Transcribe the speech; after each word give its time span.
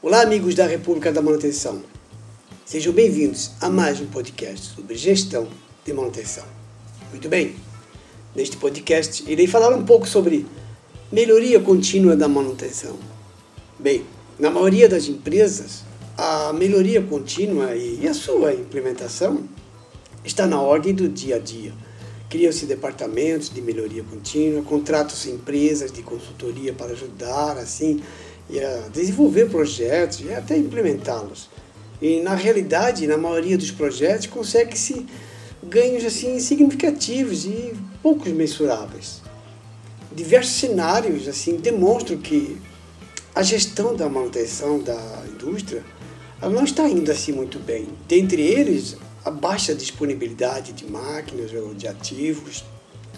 Olá, 0.00 0.22
amigos 0.22 0.54
da 0.54 0.64
República 0.64 1.10
da 1.10 1.20
Manutenção. 1.20 1.82
Sejam 2.64 2.92
bem-vindos 2.92 3.50
a 3.60 3.68
mais 3.68 4.00
um 4.00 4.06
podcast 4.06 4.76
sobre 4.76 4.94
gestão 4.94 5.48
de 5.84 5.92
manutenção. 5.92 6.44
Muito 7.10 7.28
bem, 7.28 7.56
neste 8.32 8.56
podcast 8.58 9.28
irei 9.28 9.48
falar 9.48 9.74
um 9.74 9.84
pouco 9.84 10.06
sobre 10.06 10.46
melhoria 11.10 11.58
contínua 11.58 12.14
da 12.14 12.28
manutenção. 12.28 12.96
Bem, 13.76 14.04
na 14.38 14.52
maioria 14.52 14.88
das 14.88 15.08
empresas, 15.08 15.82
a 16.16 16.52
melhoria 16.52 17.02
contínua 17.02 17.74
e 17.74 18.06
a 18.06 18.14
sua 18.14 18.54
implementação 18.54 19.48
está 20.24 20.46
na 20.46 20.60
ordem 20.60 20.94
do 20.94 21.08
dia 21.08 21.34
a 21.34 21.38
dia. 21.40 21.74
Criam-se 22.30 22.66
departamentos 22.66 23.50
de 23.50 23.60
melhoria 23.60 24.04
contínua, 24.04 24.62
contratam-se 24.62 25.28
empresas 25.28 25.90
de 25.90 26.02
consultoria 26.02 26.72
para 26.72 26.92
ajudar, 26.92 27.56
assim, 27.56 28.00
e 28.48 28.60
a 28.60 28.88
desenvolver 28.92 29.50
projetos 29.50 30.20
e 30.20 30.32
até 30.32 30.56
implementá-los. 30.56 31.48
E 32.00 32.20
na 32.20 32.34
realidade, 32.34 33.06
na 33.06 33.18
maioria 33.18 33.58
dos 33.58 33.70
projetos, 33.70 34.26
consegue-se 34.26 35.06
ganhos 35.62 36.04
assim 36.04 36.38
significativos 36.38 37.44
e 37.44 37.74
poucos 38.02 38.32
mensuráveis. 38.32 39.20
Diversos 40.12 40.54
cenários 40.54 41.28
assim 41.28 41.56
demonstram 41.56 42.16
que 42.18 42.56
a 43.34 43.42
gestão 43.42 43.94
da 43.94 44.08
manutenção 44.08 44.80
da 44.80 45.24
indústria 45.28 45.84
ela 46.40 46.52
não 46.52 46.64
está 46.64 46.88
indo 46.88 47.10
assim 47.10 47.32
muito 47.32 47.58
bem. 47.58 47.88
Dentre 48.06 48.40
eles, 48.40 48.96
a 49.24 49.30
baixa 49.30 49.74
disponibilidade 49.74 50.72
de 50.72 50.86
máquinas 50.86 51.52
ou 51.52 51.74
de 51.74 51.88
ativos, 51.88 52.64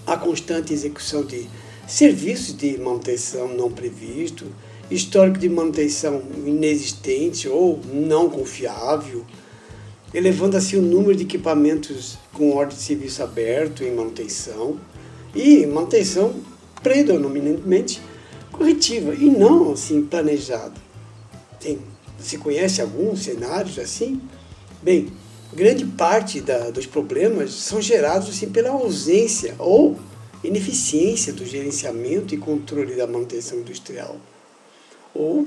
a 0.07 0.17
constante 0.17 0.73
execução 0.73 1.23
de 1.23 1.47
serviços 1.87 2.57
de 2.57 2.79
manutenção 2.79 3.49
não 3.49 3.71
previsto, 3.71 4.47
histórico 4.91 5.39
de 5.39 5.49
manutenção 5.49 6.23
inexistente 6.45 7.49
ou 7.49 7.81
não 7.93 8.29
confiável, 8.29 9.25
elevando 10.13 10.57
assim 10.57 10.77
o 10.77 10.83
número 10.83 11.15
de 11.15 11.23
equipamentos 11.23 12.19
com 12.33 12.51
ordem 12.51 12.77
de 12.77 12.83
serviço 12.83 13.23
aberto 13.23 13.85
em 13.85 13.95
manutenção 13.95 14.79
e 15.35 15.65
manutenção 15.67 16.35
predominantemente 16.83 18.01
corretiva 18.51 19.15
e 19.15 19.31
não 19.31 19.73
assim 19.73 20.03
planejada. 20.03 20.75
Tem, 21.61 21.79
você 22.19 22.37
conhece 22.37 22.83
alguns 22.83 23.23
cenários 23.23 23.79
assim? 23.79 24.21
Bem, 24.83 25.13
grande 25.55 25.85
parte 25.85 26.41
da, 26.41 26.71
dos 26.71 26.87
problemas 26.87 27.53
são 27.53 27.81
gerados 27.81 28.29
assim 28.29 28.49
pela 28.49 28.71
ausência 28.71 29.55
ou 29.59 29.97
ineficiência 30.43 31.33
do 31.33 31.45
gerenciamento 31.45 32.35
e 32.35 32.39
controle 32.39 32.97
da 32.97 33.07
manutenção 33.07 33.59
industrial 33.59 34.17
ou 35.15 35.47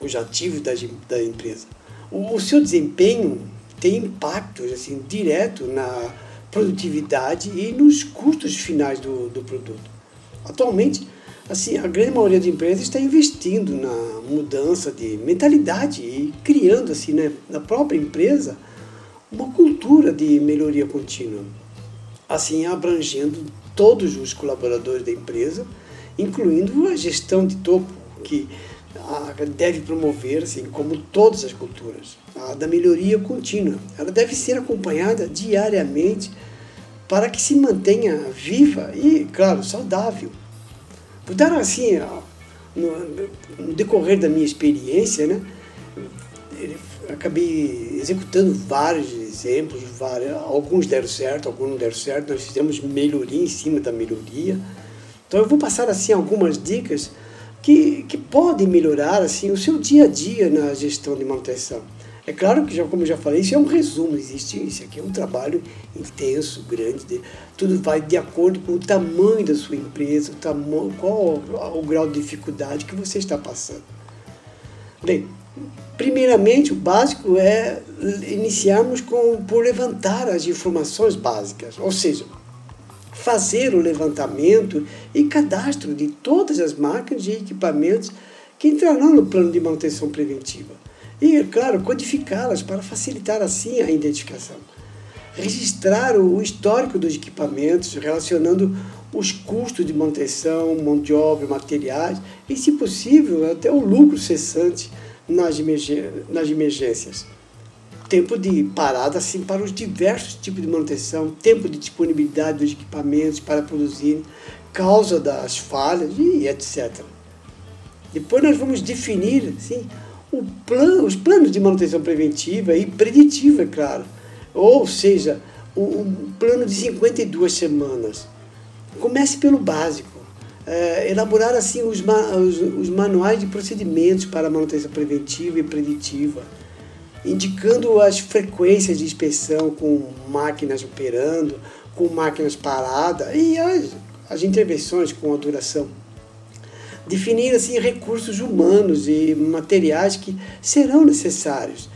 os 0.00 0.16
ativos 0.16 0.60
da, 0.60 0.72
da 1.08 1.22
empresa. 1.22 1.66
O, 2.10 2.34
o 2.34 2.40
seu 2.40 2.60
desempenho 2.60 3.40
tem 3.80 3.96
impacto 3.96 4.62
assim, 4.64 5.02
direto 5.08 5.66
na 5.66 6.12
produtividade 6.50 7.50
e 7.50 7.72
nos 7.72 8.02
custos 8.02 8.56
finais 8.56 8.98
do, 8.98 9.28
do 9.28 9.42
produto. 9.42 9.90
Atualmente, 10.44 11.06
assim, 11.48 11.78
a 11.78 11.86
grande 11.86 12.10
maioria 12.10 12.38
das 12.38 12.48
empresas 12.48 12.82
está 12.82 13.00
investindo 13.00 13.74
na 13.74 14.20
mudança 14.28 14.90
de 14.90 15.16
mentalidade 15.18 16.02
e 16.02 16.32
criando 16.42 16.92
assim, 16.92 17.12
né, 17.12 17.32
na 17.48 17.60
própria 17.60 17.96
empresa 17.98 18.58
uma 19.30 19.52
cultura 19.52 20.12
de 20.12 20.40
melhoria 20.40 20.86
contínua, 20.86 21.44
assim 22.28 22.66
abrangendo 22.66 23.44
todos 23.76 24.16
os 24.16 24.34
colaboradores 24.34 25.04
da 25.04 25.12
empresa, 25.12 25.64
incluindo 26.18 26.88
a 26.88 26.96
gestão 26.96 27.46
de 27.46 27.56
topo, 27.56 27.86
que 28.24 28.48
deve 29.56 29.80
promover, 29.80 30.42
assim 30.42 30.64
como 30.64 30.96
todas 30.96 31.44
as 31.44 31.52
culturas, 31.52 32.18
a 32.36 32.54
da 32.54 32.66
melhoria 32.66 33.18
contínua. 33.18 33.78
Ela 33.98 34.10
deve 34.10 34.34
ser 34.34 34.58
acompanhada 34.58 35.28
diariamente 35.28 36.30
para 37.08 37.28
que 37.28 37.40
se 37.40 37.54
mantenha 37.54 38.16
viva 38.34 38.92
e, 38.94 39.26
claro, 39.32 39.64
saudável. 39.64 40.30
Por 41.24 41.34
dar 41.34 41.52
assim, 41.52 42.00
no 42.74 43.74
decorrer 43.74 44.18
da 44.18 44.28
minha 44.28 44.44
experiência, 44.44 45.26
né, 45.26 45.40
acabei 47.08 47.98
executando 48.00 48.54
vários 48.54 49.12
exemplos, 49.12 49.82
vários, 49.98 50.32
alguns 50.32 50.86
deram 50.86 51.08
certo, 51.08 51.48
alguns 51.48 51.70
não 51.70 51.76
deram 51.76 51.94
certo, 51.94 52.32
nós 52.32 52.42
fizemos 52.42 52.80
melhoria 52.80 53.42
em 53.42 53.48
cima 53.48 53.80
da 53.80 53.92
melhoria. 53.92 54.58
Então 55.26 55.40
eu 55.40 55.48
vou 55.48 55.58
passar 55.58 55.88
assim 55.88 56.12
algumas 56.12 56.60
dicas 56.62 57.10
que, 57.62 58.02
que 58.04 58.16
podem 58.16 58.66
melhorar 58.66 59.22
assim 59.22 59.50
o 59.50 59.56
seu 59.56 59.78
dia 59.78 60.04
a 60.04 60.08
dia 60.08 60.48
na 60.48 60.72
gestão 60.74 61.14
de 61.16 61.24
manutenção. 61.24 61.82
É 62.26 62.32
claro 62.32 62.64
que, 62.64 62.74
já, 62.74 62.84
como 62.84 63.04
já 63.04 63.16
falei, 63.16 63.40
isso 63.40 63.54
é 63.54 63.58
um 63.58 63.64
resumo, 63.64 64.14
existe 64.16 64.62
isso 64.64 64.84
aqui 64.84 65.00
é 65.00 65.02
um 65.02 65.10
trabalho 65.10 65.62
intenso, 65.98 66.64
grande, 66.68 67.04
de, 67.04 67.20
tudo 67.56 67.80
vai 67.80 68.00
de 68.00 68.16
acordo 68.16 68.60
com 68.60 68.72
o 68.72 68.78
tamanho 68.78 69.44
da 69.44 69.54
sua 69.54 69.74
empresa, 69.74 70.32
o 70.32 70.34
tamanho, 70.36 70.94
qual 70.98 71.42
o 71.74 71.82
grau 71.82 72.06
de 72.06 72.20
dificuldade 72.20 72.84
que 72.84 72.94
você 72.94 73.18
está 73.18 73.36
passando. 73.36 73.82
Bem, 75.02 75.26
primeiramente, 75.96 76.72
o 76.72 76.76
básico 76.76 77.36
é 77.36 77.82
iniciarmos 78.28 79.00
com, 79.00 79.42
por 79.42 79.64
levantar 79.64 80.28
as 80.28 80.46
informações 80.46 81.16
básicas, 81.16 81.78
ou 81.78 81.90
seja, 81.90 82.24
fazer 83.22 83.74
o 83.74 83.80
levantamento 83.80 84.86
e 85.14 85.24
cadastro 85.24 85.94
de 85.94 86.08
todas 86.08 86.58
as 86.58 86.72
máquinas 86.72 87.26
e 87.26 87.32
equipamentos 87.32 88.10
que 88.58 88.68
entrarão 88.68 89.14
no 89.14 89.26
plano 89.26 89.52
de 89.52 89.60
manutenção 89.60 90.08
preventiva. 90.08 90.74
E, 91.20 91.36
é 91.36 91.44
claro, 91.44 91.82
codificá-las 91.82 92.62
para 92.62 92.82
facilitar 92.82 93.42
assim 93.42 93.80
a 93.80 93.90
identificação. 93.90 94.56
Registrar 95.34 96.18
o 96.18 96.40
histórico 96.42 96.98
dos 96.98 97.14
equipamentos, 97.14 97.94
relacionando 97.94 98.74
os 99.12 99.32
custos 99.32 99.84
de 99.84 99.92
manutenção, 99.92 100.74
mão 100.76 100.98
de 100.98 101.12
obra, 101.12 101.46
materiais 101.46 102.18
e, 102.48 102.56
se 102.56 102.72
possível, 102.72 103.50
até 103.50 103.70
o 103.70 103.80
lucro 103.80 104.18
cessante 104.18 104.90
nas 105.28 105.58
emergências 105.58 107.26
tempo 108.10 108.36
de 108.36 108.64
parada 108.74 109.18
assim 109.18 109.42
para 109.44 109.62
os 109.62 109.72
diversos 109.72 110.34
tipos 110.34 110.60
de 110.60 110.66
manutenção, 110.66 111.30
tempo 111.30 111.68
de 111.68 111.78
disponibilidade 111.78 112.58
dos 112.58 112.72
equipamentos 112.72 113.38
para 113.38 113.62
produzir, 113.62 114.22
causa 114.72 115.20
das 115.20 115.56
falhas 115.56 116.10
e 116.18 116.48
etc. 116.48 116.90
Depois 118.12 118.42
nós 118.42 118.56
vamos 118.56 118.82
definir 118.82 119.54
assim, 119.56 119.86
o 120.32 120.44
plano, 120.66 121.04
os 121.04 121.14
planos 121.14 121.52
de 121.52 121.60
manutenção 121.60 122.00
preventiva 122.00 122.76
e 122.76 122.84
preditiva, 122.84 123.62
é 123.62 123.66
claro. 123.66 124.04
Ou 124.52 124.84
seja, 124.88 125.40
um 125.76 126.32
plano 126.36 126.66
de 126.66 126.74
52 126.74 127.52
semanas. 127.52 128.26
Comece 128.98 129.38
pelo 129.38 129.58
básico. 129.58 130.10
É, 130.66 131.10
elaborar 131.10 131.54
assim 131.54 131.82
os, 131.82 132.00
os, 132.00 132.60
os 132.60 132.88
manuais 132.88 133.38
de 133.38 133.46
procedimentos 133.46 134.24
para 134.24 134.50
manutenção 134.50 134.90
preventiva 134.90 135.58
e 135.58 135.62
preditiva 135.62 136.42
indicando 137.24 138.00
as 138.00 138.18
frequências 138.18 138.98
de 138.98 139.04
inspeção 139.04 139.70
com 139.70 140.08
máquinas 140.28 140.82
operando, 140.82 141.58
com 141.94 142.08
máquinas 142.08 142.56
paradas 142.56 143.34
e 143.34 143.58
as, 143.58 143.90
as 144.28 144.42
intervenções 144.42 145.12
com 145.12 145.34
a 145.34 145.36
duração. 145.36 145.88
Definir 147.06 147.54
assim 147.54 147.78
recursos 147.78 148.40
humanos 148.40 149.08
e 149.08 149.34
materiais 149.34 150.16
que 150.16 150.36
serão 150.62 151.04
necessários 151.04 151.88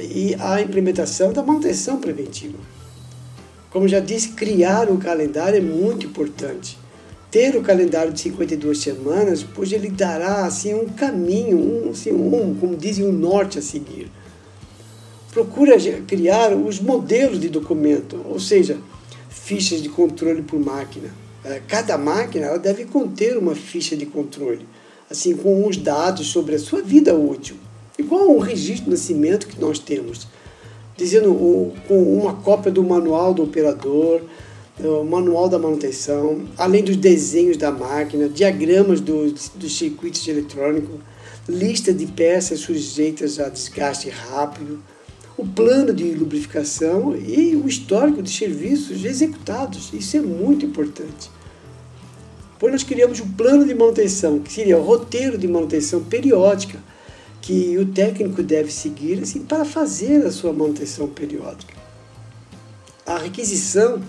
e 0.00 0.34
a 0.40 0.60
implementação 0.60 1.32
da 1.32 1.42
manutenção 1.42 2.00
preventiva. 2.00 2.58
Como 3.70 3.86
já 3.86 4.00
disse, 4.00 4.30
criar 4.30 4.90
um 4.90 4.96
calendário 4.96 5.58
é 5.58 5.60
muito 5.60 6.06
importante. 6.06 6.78
Ter 7.30 7.54
o 7.56 7.62
calendário 7.62 8.12
de 8.12 8.20
52 8.20 8.78
semanas, 8.78 9.42
pois 9.42 9.70
ele 9.70 9.90
dará 9.90 10.46
assim 10.46 10.72
um 10.74 10.86
caminho, 10.86 11.58
um, 11.58 11.90
assim, 11.90 12.10
um, 12.10 12.56
como 12.58 12.76
dizem, 12.76 13.04
um 13.04 13.12
norte 13.12 13.58
a 13.58 13.62
seguir 13.62 14.10
procura 15.36 15.76
criar 16.06 16.54
os 16.54 16.80
modelos 16.80 17.38
de 17.38 17.50
documento, 17.50 18.18
ou 18.24 18.40
seja, 18.40 18.78
fichas 19.28 19.82
de 19.82 19.88
controle 19.90 20.40
por 20.40 20.58
máquina. 20.58 21.10
É, 21.44 21.60
cada 21.68 21.98
máquina 21.98 22.46
ela 22.46 22.58
deve 22.58 22.86
conter 22.86 23.36
uma 23.36 23.54
ficha 23.54 23.94
de 23.94 24.06
controle, 24.06 24.66
assim 25.10 25.36
com 25.36 25.66
os 25.68 25.76
dados 25.76 26.28
sobre 26.28 26.54
a 26.54 26.58
sua 26.58 26.80
vida 26.80 27.14
útil, 27.14 27.56
igual 27.98 28.30
um 28.30 28.38
registro 28.38 28.86
de 28.86 28.92
nascimento 28.92 29.46
que 29.46 29.60
nós 29.60 29.78
temos, 29.78 30.26
dizendo 30.96 31.34
com 31.86 32.18
uma 32.18 32.36
cópia 32.36 32.72
do 32.72 32.82
manual 32.82 33.34
do 33.34 33.42
operador, 33.42 34.22
o 34.80 35.04
manual 35.04 35.50
da 35.50 35.58
manutenção, 35.58 36.46
além 36.56 36.82
dos 36.82 36.96
desenhos 36.96 37.58
da 37.58 37.70
máquina, 37.70 38.26
diagramas 38.26 39.02
dos, 39.02 39.50
dos 39.54 39.76
circuitos 39.76 40.26
eletrônicos, 40.26 40.98
lista 41.46 41.92
de 41.92 42.06
peças 42.06 42.60
sujeitas 42.60 43.38
a 43.38 43.50
desgaste 43.50 44.08
rápido, 44.08 44.82
o 45.36 45.46
plano 45.46 45.92
de 45.92 46.04
lubrificação 46.12 47.14
e 47.16 47.54
o 47.56 47.68
histórico 47.68 48.22
de 48.22 48.30
serviços 48.30 49.04
executados. 49.04 49.92
Isso 49.92 50.16
é 50.16 50.20
muito 50.20 50.64
importante. 50.64 51.30
Depois 52.54 52.72
nós 52.72 52.82
criamos 52.82 53.20
o 53.20 53.26
plano 53.26 53.66
de 53.66 53.74
manutenção, 53.74 54.38
que 54.38 54.50
seria 54.50 54.78
o 54.78 54.82
roteiro 54.82 55.36
de 55.36 55.46
manutenção 55.46 56.02
periódica, 56.02 56.78
que 57.42 57.76
o 57.76 57.84
técnico 57.84 58.42
deve 58.42 58.72
seguir 58.72 59.22
assim, 59.22 59.40
para 59.40 59.64
fazer 59.64 60.24
a 60.24 60.32
sua 60.32 60.52
manutenção 60.52 61.06
periódica. 61.06 61.74
A 63.04 63.18
requisição 63.18 64.00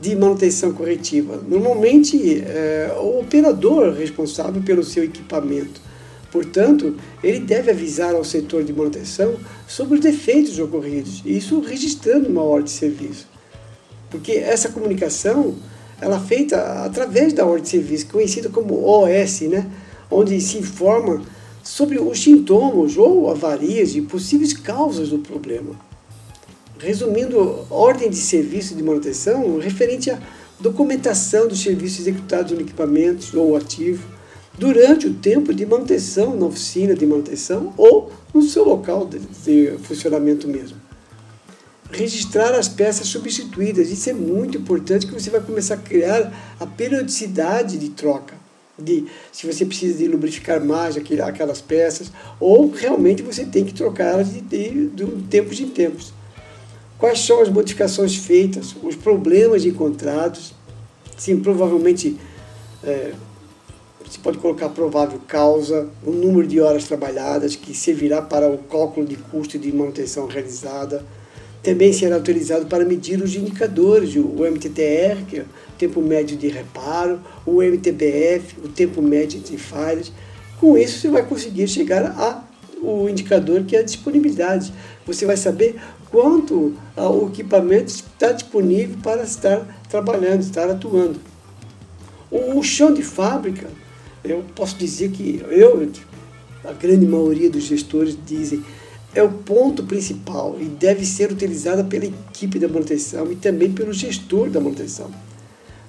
de 0.00 0.16
manutenção 0.16 0.72
corretiva. 0.72 1.40
Normalmente, 1.48 2.42
é 2.44 2.92
o 3.00 3.20
operador 3.20 3.94
responsável 3.94 4.60
pelo 4.62 4.82
seu 4.82 5.04
equipamento. 5.04 5.80
Portanto, 6.32 6.96
ele 7.22 7.40
deve 7.40 7.70
avisar 7.70 8.14
ao 8.14 8.24
setor 8.24 8.64
de 8.64 8.72
manutenção 8.72 9.36
sobre 9.68 9.96
os 9.96 10.00
defeitos 10.00 10.58
ocorridos, 10.58 11.22
isso 11.26 11.60
registrando 11.60 12.26
uma 12.26 12.42
ordem 12.42 12.64
de 12.64 12.70
serviço. 12.70 13.28
Porque 14.10 14.32
essa 14.32 14.70
comunicação 14.70 15.54
ela 16.00 16.16
é 16.16 16.20
feita 16.20 16.84
através 16.84 17.34
da 17.34 17.44
ordem 17.44 17.64
de 17.64 17.68
serviço, 17.68 18.06
conhecida 18.06 18.48
como 18.48 18.82
OS, 18.82 19.42
né? 19.42 19.70
onde 20.10 20.40
se 20.40 20.56
informa 20.56 21.22
sobre 21.62 22.00
os 22.00 22.20
sintomas 22.22 22.96
ou 22.96 23.30
avarias 23.30 23.94
e 23.94 24.00
possíveis 24.00 24.54
causas 24.54 25.10
do 25.10 25.18
problema. 25.18 25.78
Resumindo, 26.78 27.66
ordem 27.70 28.08
de 28.08 28.16
serviço 28.16 28.74
de 28.74 28.82
manutenção 28.82 29.58
referente 29.58 30.10
à 30.10 30.18
documentação 30.58 31.46
dos 31.46 31.62
serviços 31.62 32.00
executados 32.00 32.52
no 32.52 32.62
equipamento 32.62 33.38
ou 33.38 33.54
ativo 33.54 34.02
durante 34.58 35.06
o 35.06 35.14
tempo 35.14 35.54
de 35.54 35.64
manutenção 35.64 36.36
na 36.36 36.46
oficina 36.46 36.94
de 36.94 37.06
manutenção 37.06 37.72
ou 37.76 38.12
no 38.34 38.42
seu 38.42 38.64
local 38.64 39.06
de, 39.06 39.18
de 39.18 39.78
funcionamento 39.78 40.46
mesmo. 40.48 40.76
Registrar 41.90 42.54
as 42.54 42.68
peças 42.68 43.06
substituídas, 43.08 43.90
isso 43.90 44.08
é 44.08 44.12
muito 44.12 44.56
importante 44.58 45.06
que 45.06 45.12
você 45.12 45.30
vai 45.30 45.40
começar 45.40 45.74
a 45.74 45.78
criar 45.78 46.32
a 46.58 46.66
periodicidade 46.66 47.76
de 47.76 47.90
troca 47.90 48.42
de 48.78 49.06
se 49.30 49.46
você 49.46 49.64
precisa 49.64 49.98
de 49.98 50.08
lubrificar 50.08 50.64
mais 50.64 50.96
aquelas 50.96 51.60
peças, 51.60 52.10
ou 52.40 52.70
realmente 52.70 53.22
você 53.22 53.44
tem 53.44 53.64
que 53.64 53.74
trocá-las 53.74 54.32
de, 54.32 54.40
de, 54.40 54.88
de 54.88 55.06
tempos 55.28 55.60
em 55.60 55.68
tempos. 55.68 56.12
Quais 56.98 57.20
são 57.20 57.40
as 57.40 57.48
modificações 57.48 58.16
feitas, 58.16 58.74
os 58.82 58.96
problemas 58.96 59.64
encontrados, 59.64 60.54
sim, 61.16 61.38
provavelmente 61.40 62.16
é, 62.82 63.12
você 64.12 64.18
pode 64.22 64.36
colocar 64.36 64.68
provável 64.68 65.18
causa, 65.26 65.88
o 66.04 66.10
número 66.10 66.46
de 66.46 66.60
horas 66.60 66.84
trabalhadas, 66.84 67.56
que 67.56 67.74
servirá 67.74 68.20
para 68.20 68.46
o 68.46 68.58
cálculo 68.58 69.06
de 69.06 69.16
custo 69.16 69.58
de 69.58 69.72
manutenção 69.72 70.26
realizada, 70.26 71.02
também 71.62 71.94
será 71.94 72.18
utilizado 72.18 72.66
para 72.66 72.84
medir 72.84 73.22
os 73.22 73.34
indicadores, 73.34 74.14
o 74.14 74.44
MTTR, 74.44 75.24
que 75.26 75.38
é 75.38 75.42
o 75.42 75.72
tempo 75.78 76.02
médio 76.02 76.36
de 76.36 76.48
reparo, 76.48 77.22
o 77.46 77.62
MTBF, 77.62 78.56
o 78.62 78.68
tempo 78.68 79.00
médio 79.00 79.40
de 79.40 79.56
falhas. 79.56 80.12
Com 80.60 80.76
isso, 80.76 80.98
você 80.98 81.08
vai 81.08 81.24
conseguir 81.24 81.66
chegar 81.66 82.04
a 82.04 82.44
o 82.82 83.08
indicador 83.08 83.64
que 83.64 83.76
é 83.76 83.78
a 83.78 83.82
disponibilidade. 83.82 84.74
Você 85.06 85.24
vai 85.24 85.38
saber 85.38 85.80
quanto 86.10 86.74
o 86.96 87.28
equipamento 87.28 87.86
está 87.86 88.32
disponível 88.32 88.98
para 89.02 89.22
estar 89.22 89.64
trabalhando, 89.88 90.42
estar 90.42 90.68
atuando. 90.68 91.18
O 92.30 92.62
chão 92.62 92.92
de 92.92 93.02
fábrica, 93.02 93.70
eu 94.24 94.44
posso 94.54 94.76
dizer 94.76 95.10
que 95.10 95.42
eu, 95.48 95.88
a 96.64 96.72
grande 96.72 97.06
maioria 97.06 97.50
dos 97.50 97.64
gestores 97.64 98.16
dizem 98.24 98.62
é 99.14 99.22
o 99.22 99.30
ponto 99.30 99.82
principal 99.82 100.56
e 100.60 100.64
deve 100.64 101.04
ser 101.04 101.30
utilizada 101.30 101.84
pela 101.84 102.06
equipe 102.06 102.58
da 102.58 102.68
manutenção 102.68 103.30
e 103.30 103.36
também 103.36 103.70
pelo 103.70 103.92
gestor 103.92 104.48
da 104.48 104.60
manutenção, 104.60 105.10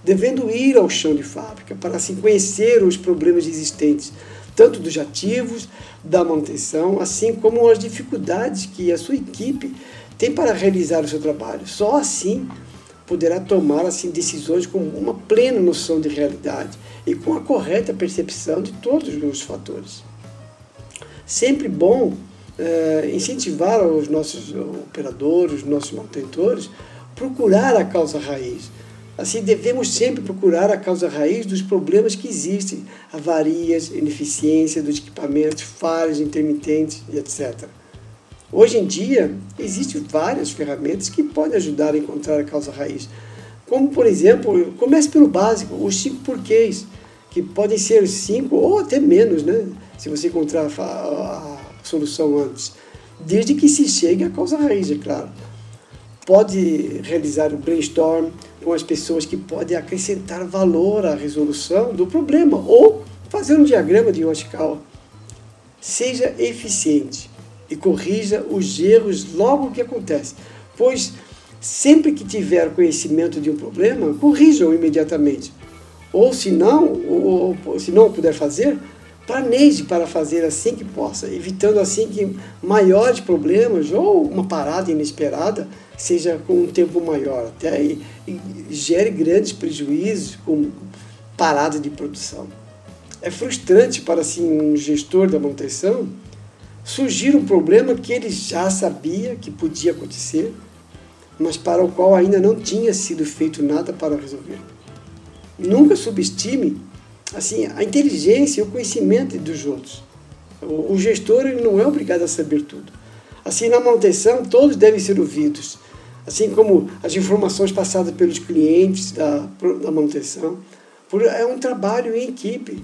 devendo 0.03 0.49
ir 0.49 0.77
ao 0.77 0.89
chão 0.89 1.15
de 1.15 1.23
fábrica 1.23 1.75
para 1.75 1.95
assim 1.95 2.15
conhecer 2.15 2.83
os 2.83 2.97
problemas 2.97 3.47
existentes, 3.47 4.11
tanto 4.55 4.79
dos 4.79 4.97
ativos, 4.97 5.69
da 6.03 6.23
manutenção, 6.23 6.99
assim 6.99 7.33
como 7.33 7.67
as 7.69 7.79
dificuldades 7.79 8.65
que 8.65 8.91
a 8.91 8.97
sua 8.97 9.15
equipe 9.15 9.73
tem 10.17 10.31
para 10.31 10.53
realizar 10.53 11.03
o 11.03 11.07
seu 11.07 11.19
trabalho. 11.19 11.65
Só 11.65 11.95
assim 11.97 12.47
poderá 13.07 13.39
tomar 13.39 13.85
assim 13.85 14.09
decisões 14.09 14.65
com 14.65 14.79
uma 14.79 15.13
plena 15.13 15.59
noção 15.59 16.01
de 16.01 16.09
realidade 16.09 16.77
e 17.05 17.15
com 17.15 17.33
a 17.33 17.41
correta 17.41 17.93
percepção 17.93 18.61
de 18.61 18.71
todos 18.73 19.09
os 19.23 19.41
fatores. 19.41 20.03
Sempre 21.25 21.67
bom 21.67 22.13
é, 22.57 23.09
incentivar 23.13 23.85
os 23.85 24.07
nossos 24.07 24.53
operadores, 24.53 25.61
os 25.61 25.63
nossos 25.63 25.91
manutentores, 25.91 26.69
procurar 27.15 27.75
a 27.75 27.85
causa 27.85 28.19
raiz. 28.19 28.69
Assim, 29.17 29.41
devemos 29.41 29.93
sempre 29.93 30.23
procurar 30.23 30.71
a 30.71 30.77
causa 30.77 31.07
raiz 31.07 31.45
dos 31.45 31.61
problemas 31.61 32.15
que 32.15 32.27
existem, 32.27 32.83
avarias, 33.11 33.89
ineficiência 33.89 34.81
dos 34.81 34.97
equipamentos, 34.97 35.61
falhas 35.61 36.19
intermitentes 36.19 37.03
e 37.11 37.17
etc. 37.17 37.67
Hoje 38.51 38.77
em 38.77 38.85
dia, 38.85 39.35
existem 39.57 40.01
várias 40.01 40.51
ferramentas 40.51 41.09
que 41.09 41.23
podem 41.23 41.57
ajudar 41.57 41.93
a 41.93 41.97
encontrar 41.97 42.39
a 42.39 42.43
causa 42.43 42.71
raiz. 42.71 43.07
Como, 43.73 43.87
por 43.87 44.05
exemplo, 44.05 44.71
comece 44.77 45.09
pelo 45.09 45.27
básico, 45.27 45.73
os 45.83 45.99
cinco 45.99 46.17
porquês, 46.17 46.85
que 47.31 47.41
podem 47.41 47.75
ser 47.75 48.07
cinco 48.07 48.55
ou 48.55 48.77
até 48.77 48.99
menos, 48.99 49.41
né? 49.41 49.65
se 49.97 50.09
você 50.09 50.27
encontrar 50.27 50.67
a 50.77 51.57
solução 51.81 52.37
antes, 52.37 52.73
desde 53.19 53.55
que 53.55 53.67
se 53.67 53.89
chegue 53.89 54.25
à 54.25 54.29
causa 54.29 54.57
raiz, 54.57 54.91
é 54.91 54.95
claro. 54.99 55.27
Pode 56.23 57.01
realizar 57.01 57.51
o 57.51 57.57
brainstorm 57.57 58.27
com 58.63 58.73
as 58.73 58.83
pessoas 58.83 59.25
que 59.25 59.37
podem 59.37 59.75
acrescentar 59.75 60.45
valor 60.45 61.07
à 61.07 61.15
resolução 61.15 61.95
do 61.95 62.05
problema 62.05 62.57
ou 62.57 63.03
fazer 63.27 63.57
um 63.57 63.63
diagrama 63.63 64.11
de 64.11 64.21
Yoshikawa. 64.21 64.79
Seja 65.81 66.31
eficiente 66.37 67.27
e 67.71 67.75
corrija 67.75 68.45
os 68.47 68.79
erros 68.79 69.33
logo 69.33 69.71
que 69.71 69.81
acontece, 69.81 70.35
pois 70.77 71.13
sempre 71.63 72.11
que 72.11 72.25
tiver 72.25 72.69
conhecimento 72.71 73.39
de 73.39 73.49
um 73.49 73.55
problema, 73.55 74.13
corrija-o 74.15 74.73
imediatamente. 74.73 75.53
Ou 76.11 76.33
se 76.33 76.51
não, 76.51 76.91
ou, 77.07 77.57
ou, 77.65 77.79
se 77.79 77.89
não 77.89 78.11
puder 78.11 78.33
fazer, 78.33 78.77
planeje 79.25 79.83
para 79.83 80.05
fazer 80.05 80.43
assim 80.43 80.75
que 80.75 80.83
possa, 80.83 81.27
evitando 81.27 81.79
assim 81.79 82.09
que 82.09 82.35
maiores 82.61 83.21
problemas 83.21 83.91
ou 83.93 84.23
uma 84.23 84.43
parada 84.43 84.91
inesperada 84.91 85.65
seja 85.97 86.37
com 86.45 86.63
um 86.63 86.67
tempo 86.67 86.99
maior 86.99 87.47
até 87.47 87.81
e, 87.81 88.03
e 88.27 88.41
gere 88.69 89.09
grandes 89.09 89.53
prejuízos 89.53 90.37
com 90.45 90.69
parada 91.37 91.79
de 91.79 91.89
produção. 91.89 92.45
É 93.21 93.31
frustrante 93.31 94.01
para 94.01 94.19
assim 94.19 94.43
um 94.43 94.75
gestor 94.75 95.29
da 95.31 95.39
manutenção 95.39 96.09
surgir 96.83 97.37
um 97.37 97.45
problema 97.45 97.95
que 97.95 98.11
ele 98.11 98.29
já 98.29 98.69
sabia 98.69 99.37
que 99.37 99.49
podia 99.49 99.93
acontecer, 99.93 100.53
mas 101.39 101.57
para 101.57 101.83
o 101.83 101.91
qual 101.91 102.15
ainda 102.15 102.39
não 102.39 102.55
tinha 102.55 102.93
sido 102.93 103.25
feito 103.25 103.61
nada 103.63 103.91
para 103.93 104.15
resolver. 104.15 104.59
Nunca 105.57 105.95
subestime 105.95 106.81
assim, 107.35 107.67
a 107.75 107.83
inteligência 107.83 108.61
e 108.61 108.63
o 108.63 108.67
conhecimento 108.67 109.37
dos 109.37 109.65
outros. 109.65 110.03
O, 110.61 110.93
o 110.93 110.97
gestor 110.97 111.45
não 111.61 111.79
é 111.79 111.85
obrigado 111.85 112.23
a 112.23 112.27
saber 112.27 112.61
tudo. 112.61 112.91
Assim, 113.43 113.67
na 113.67 113.79
manutenção, 113.79 114.45
todos 114.45 114.75
devem 114.75 114.99
ser 114.99 115.19
ouvidos, 115.19 115.77
assim 116.25 116.49
como 116.51 116.89
as 117.01 117.15
informações 117.15 117.71
passadas 117.71 118.13
pelos 118.13 118.39
clientes 118.39 119.11
da, 119.11 119.49
da 119.81 119.91
manutenção. 119.91 120.57
É 121.37 121.45
um 121.45 121.59
trabalho 121.59 122.15
em 122.15 122.29
equipe. 122.29 122.81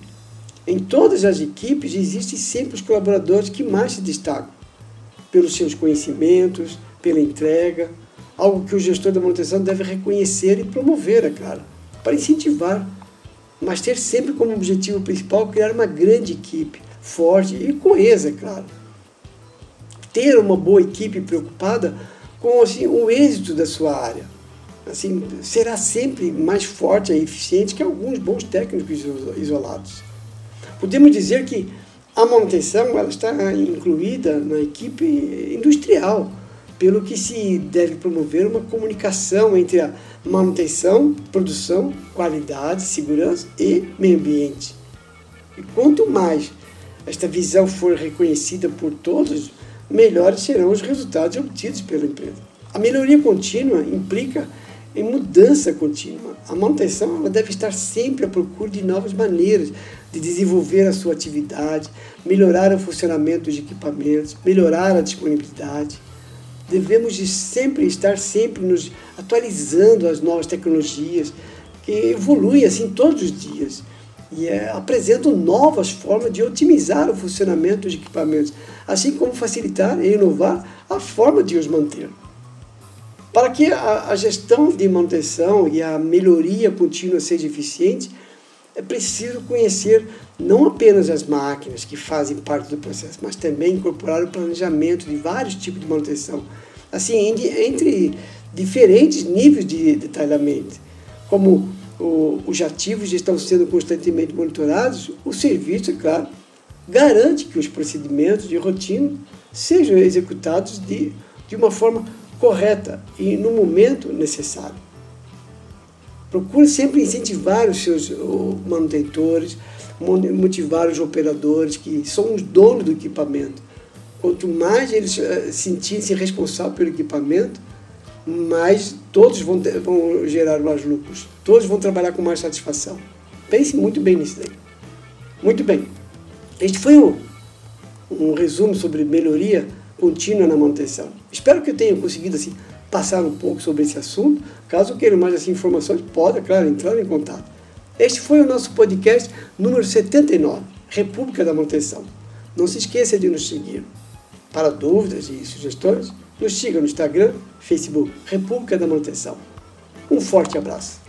Em 0.67 0.77
todas 0.77 1.25
as 1.25 1.39
equipes 1.39 1.95
existem 1.95 2.37
sempre 2.37 2.75
os 2.75 2.81
colaboradores 2.81 3.49
que 3.49 3.63
mais 3.63 3.93
se 3.93 4.01
destacam 4.01 4.49
pelos 5.31 5.55
seus 5.55 5.73
conhecimentos, 5.73 6.77
pela 7.01 7.19
entrega, 7.19 7.89
algo 8.39 8.65
que 8.65 8.75
o 8.75 8.79
gestor 8.79 9.11
da 9.11 9.19
manutenção 9.19 9.61
deve 9.61 9.83
reconhecer 9.83 10.59
e 10.59 10.63
promover, 10.63 11.25
é 11.25 11.29
claro, 11.29 11.61
para 12.03 12.15
incentivar 12.15 12.87
mas 13.61 13.81
ter 13.81 13.97
sempre 13.97 14.33
como 14.33 14.53
objetivo 14.53 15.01
principal 15.01 15.47
criar 15.47 15.71
uma 15.71 15.85
grande 15.85 16.33
equipe, 16.33 16.81
forte 17.01 17.55
e 17.55 17.73
coesa, 17.73 18.29
é 18.29 18.31
claro. 18.31 18.65
Ter 20.13 20.37
uma 20.37 20.55
boa 20.55 20.81
equipe 20.81 21.19
preocupada 21.21 21.95
com 22.39 22.61
assim, 22.61 22.87
o 22.87 23.09
êxito 23.09 23.53
da 23.53 23.65
sua 23.65 23.95
área. 23.95 24.23
Assim, 24.89 25.21
será 25.43 25.77
sempre 25.77 26.31
mais 26.31 26.63
forte 26.63 27.11
e 27.11 27.21
eficiente 27.21 27.75
que 27.75 27.83
alguns 27.83 28.17
bons 28.17 28.43
técnicos 28.43 29.03
isolados. 29.37 30.01
Podemos 30.79 31.11
dizer 31.11 31.45
que 31.45 31.71
a 32.15 32.25
manutenção 32.25 32.97
ela 32.97 33.09
está 33.09 33.31
incluída 33.53 34.39
na 34.39 34.59
equipe 34.59 35.05
industrial, 35.55 36.31
pelo 36.79 37.01
que 37.01 37.17
se 37.17 37.59
deve 37.59 37.95
promover 37.95 38.47
uma 38.47 38.61
comunicação 38.61 39.55
entre 39.57 39.81
a 39.81 39.93
manutenção, 40.25 41.13
produção, 41.29 41.93
qualidade, 42.15 42.81
segurança 42.81 43.45
e 43.59 43.83
meio 43.99 44.17
ambiente. 44.17 44.73
E 45.57 45.61
quanto 45.75 46.09
mais 46.09 46.51
esta 47.05 47.27
visão 47.27 47.67
for 47.67 47.95
reconhecida 47.95 48.69
por 48.69 48.91
todos, 48.93 49.51
melhores 49.89 50.41
serão 50.41 50.71
os 50.71 50.79
resultados 50.79 51.35
obtidos 51.35 51.81
pela 51.81 52.05
empresa. 52.05 52.49
A 52.73 52.79
melhoria 52.79 53.19
contínua 53.19 53.81
implica 53.81 54.47
em 54.95 55.03
mudança 55.03 55.73
contínua. 55.73 56.37
A 56.47 56.55
manutenção 56.55 57.23
deve 57.23 57.49
estar 57.49 57.73
sempre 57.73 58.25
à 58.25 58.27
procura 58.27 58.69
de 58.69 58.83
novas 58.83 59.13
maneiras 59.13 59.71
de 60.11 60.19
desenvolver 60.19 60.87
a 60.87 60.93
sua 60.93 61.13
atividade, 61.13 61.89
melhorar 62.25 62.73
o 62.73 62.79
funcionamento 62.79 63.45
dos 63.45 63.57
equipamentos, 63.57 64.35
melhorar 64.45 64.95
a 64.95 65.01
disponibilidade. 65.01 65.99
Devemos 66.69 67.15
de 67.15 67.27
sempre 67.27 67.85
estar 67.85 68.17
sempre 68.17 68.63
nos 68.63 68.91
atualizando 69.17 70.07
as 70.07 70.21
novas 70.21 70.45
tecnologias 70.45 71.33
que 71.83 71.91
evoluem 71.91 72.65
assim 72.65 72.89
todos 72.89 73.23
os 73.23 73.39
dias 73.39 73.83
e 74.31 74.47
é, 74.47 74.69
apresentam 74.69 75.35
novas 75.35 75.89
formas 75.89 76.31
de 76.31 76.43
otimizar 76.43 77.09
o 77.09 77.15
funcionamento 77.15 77.81
dos 77.81 77.95
equipamentos, 77.95 78.53
assim 78.87 79.13
como 79.13 79.33
facilitar 79.33 79.99
e 79.99 80.13
inovar 80.13 80.83
a 80.89 80.99
forma 80.99 81.43
de 81.43 81.57
os 81.57 81.67
manter. 81.67 82.09
Para 83.33 83.49
que 83.49 83.71
a, 83.71 84.09
a 84.09 84.15
gestão 84.15 84.69
de 84.69 84.87
manutenção 84.87 85.67
e 85.67 85.81
a 85.81 85.97
melhoria 85.97 86.69
contínua 86.69 87.19
seja 87.19 87.47
eficiente, 87.47 88.11
é 88.79 88.81
preciso 88.81 89.41
conhecer 89.41 90.07
não 90.39 90.65
apenas 90.65 91.09
as 91.09 91.23
máquinas 91.23 91.83
que 91.83 91.97
fazem 91.97 92.37
parte 92.37 92.69
do 92.69 92.77
processo, 92.77 93.19
mas 93.21 93.35
também 93.35 93.73
incorporar 93.73 94.23
o 94.23 94.29
planejamento 94.29 95.05
de 95.05 95.17
vários 95.17 95.55
tipos 95.55 95.81
de 95.81 95.85
manutenção, 95.85 96.45
assim 96.89 97.17
entre 97.17 98.17
diferentes 98.53 99.25
níveis 99.25 99.65
de 99.65 99.97
detalhamento, 99.97 100.79
como 101.29 101.67
os 102.47 102.61
ativos 102.61 103.11
estão 103.11 103.37
sendo 103.37 103.67
constantemente 103.67 104.33
monitorados, 104.33 105.11
o 105.25 105.33
serviço, 105.33 105.91
é 105.91 105.95
claro, 105.95 106.27
garante 106.87 107.45
que 107.45 107.59
os 107.59 107.67
procedimentos 107.67 108.47
de 108.47 108.55
rotina 108.55 109.11
sejam 109.51 109.97
executados 109.97 110.79
de, 110.79 111.11
de 111.49 111.55
uma 111.57 111.69
forma 111.69 112.05
correta 112.39 113.03
e 113.19 113.35
no 113.35 113.51
momento 113.51 114.13
necessário. 114.13 114.88
Procure 116.29 116.67
sempre 116.67 117.01
incentivar 117.01 117.69
os 117.69 117.83
seus 117.83 118.11
manutentores, 118.67 119.57
motivar 119.99 120.87
os 120.87 120.99
operadores 120.99 121.75
que 121.75 122.03
são 122.05 122.35
os 122.35 122.41
donos 122.41 122.83
do 122.83 122.91
equipamento. 122.91 123.61
Quanto 124.21 124.47
mais 124.47 124.91
eles 124.91 125.17
eh, 125.17 125.49
sentirem-se 125.51 126.13
responsáveis 126.13 126.75
pelo 126.75 126.89
equipamento, 126.89 127.59
mais 128.27 128.95
todos 129.11 129.41
vão, 129.41 129.59
ter, 129.59 129.79
vão 129.79 130.27
gerar 130.27 130.59
mais 130.59 130.83
lucros. 130.85 131.27
Todos 131.43 131.65
vão 131.65 131.79
trabalhar 131.79 132.11
com 132.11 132.21
mais 132.21 132.39
satisfação. 132.39 132.97
Pense 133.49 133.75
muito 133.75 133.99
bem 133.99 134.17
nisso 134.17 134.37
daí. 134.37 134.51
Muito 135.41 135.63
bem. 135.63 135.87
Este 136.59 136.77
foi 136.77 136.97
um, 136.97 137.15
um 138.11 138.33
resumo 138.33 138.75
sobre 138.75 139.05
melhoria 139.05 139.67
contínua 139.97 140.45
na 140.45 140.55
manutenção. 140.55 141.09
Espero 141.31 141.61
que 141.61 141.71
eu 141.71 141.75
tenha 141.75 141.95
conseguido 141.95 142.35
assim, 142.35 142.53
passar 142.89 143.23
um 143.23 143.35
pouco 143.35 143.61
sobre 143.61 143.83
esse 143.83 143.97
assunto. 143.97 144.41
Caso 144.67 144.95
queiram 144.95 145.17
mais 145.17 145.33
assim, 145.33 145.51
informações, 145.51 146.01
pode, 146.13 146.41
claro, 146.41 146.67
entrar 146.67 146.97
em 146.99 147.05
contato. 147.05 147.49
Este 147.97 148.21
foi 148.21 148.41
o 148.41 148.45
nosso 148.45 148.71
podcast 148.71 149.33
número 149.57 149.83
79, 149.83 150.61
República 150.89 151.43
da 151.43 151.53
Manutenção. 151.53 152.03
Não 152.55 152.65
se 152.65 152.77
esqueça 152.77 153.19
de 153.19 153.29
nos 153.29 153.47
seguir. 153.47 153.83
Para 154.51 154.69
dúvidas 154.69 155.29
e 155.29 155.45
sugestões, 155.45 156.11
nos 156.39 156.57
siga 156.57 156.79
no 156.79 156.85
Instagram, 156.85 157.33
Facebook, 157.59 158.11
República 158.25 158.77
da 158.77 158.87
Manutenção. 158.87 159.37
Um 160.09 160.19
forte 160.19 160.57
abraço. 160.57 161.08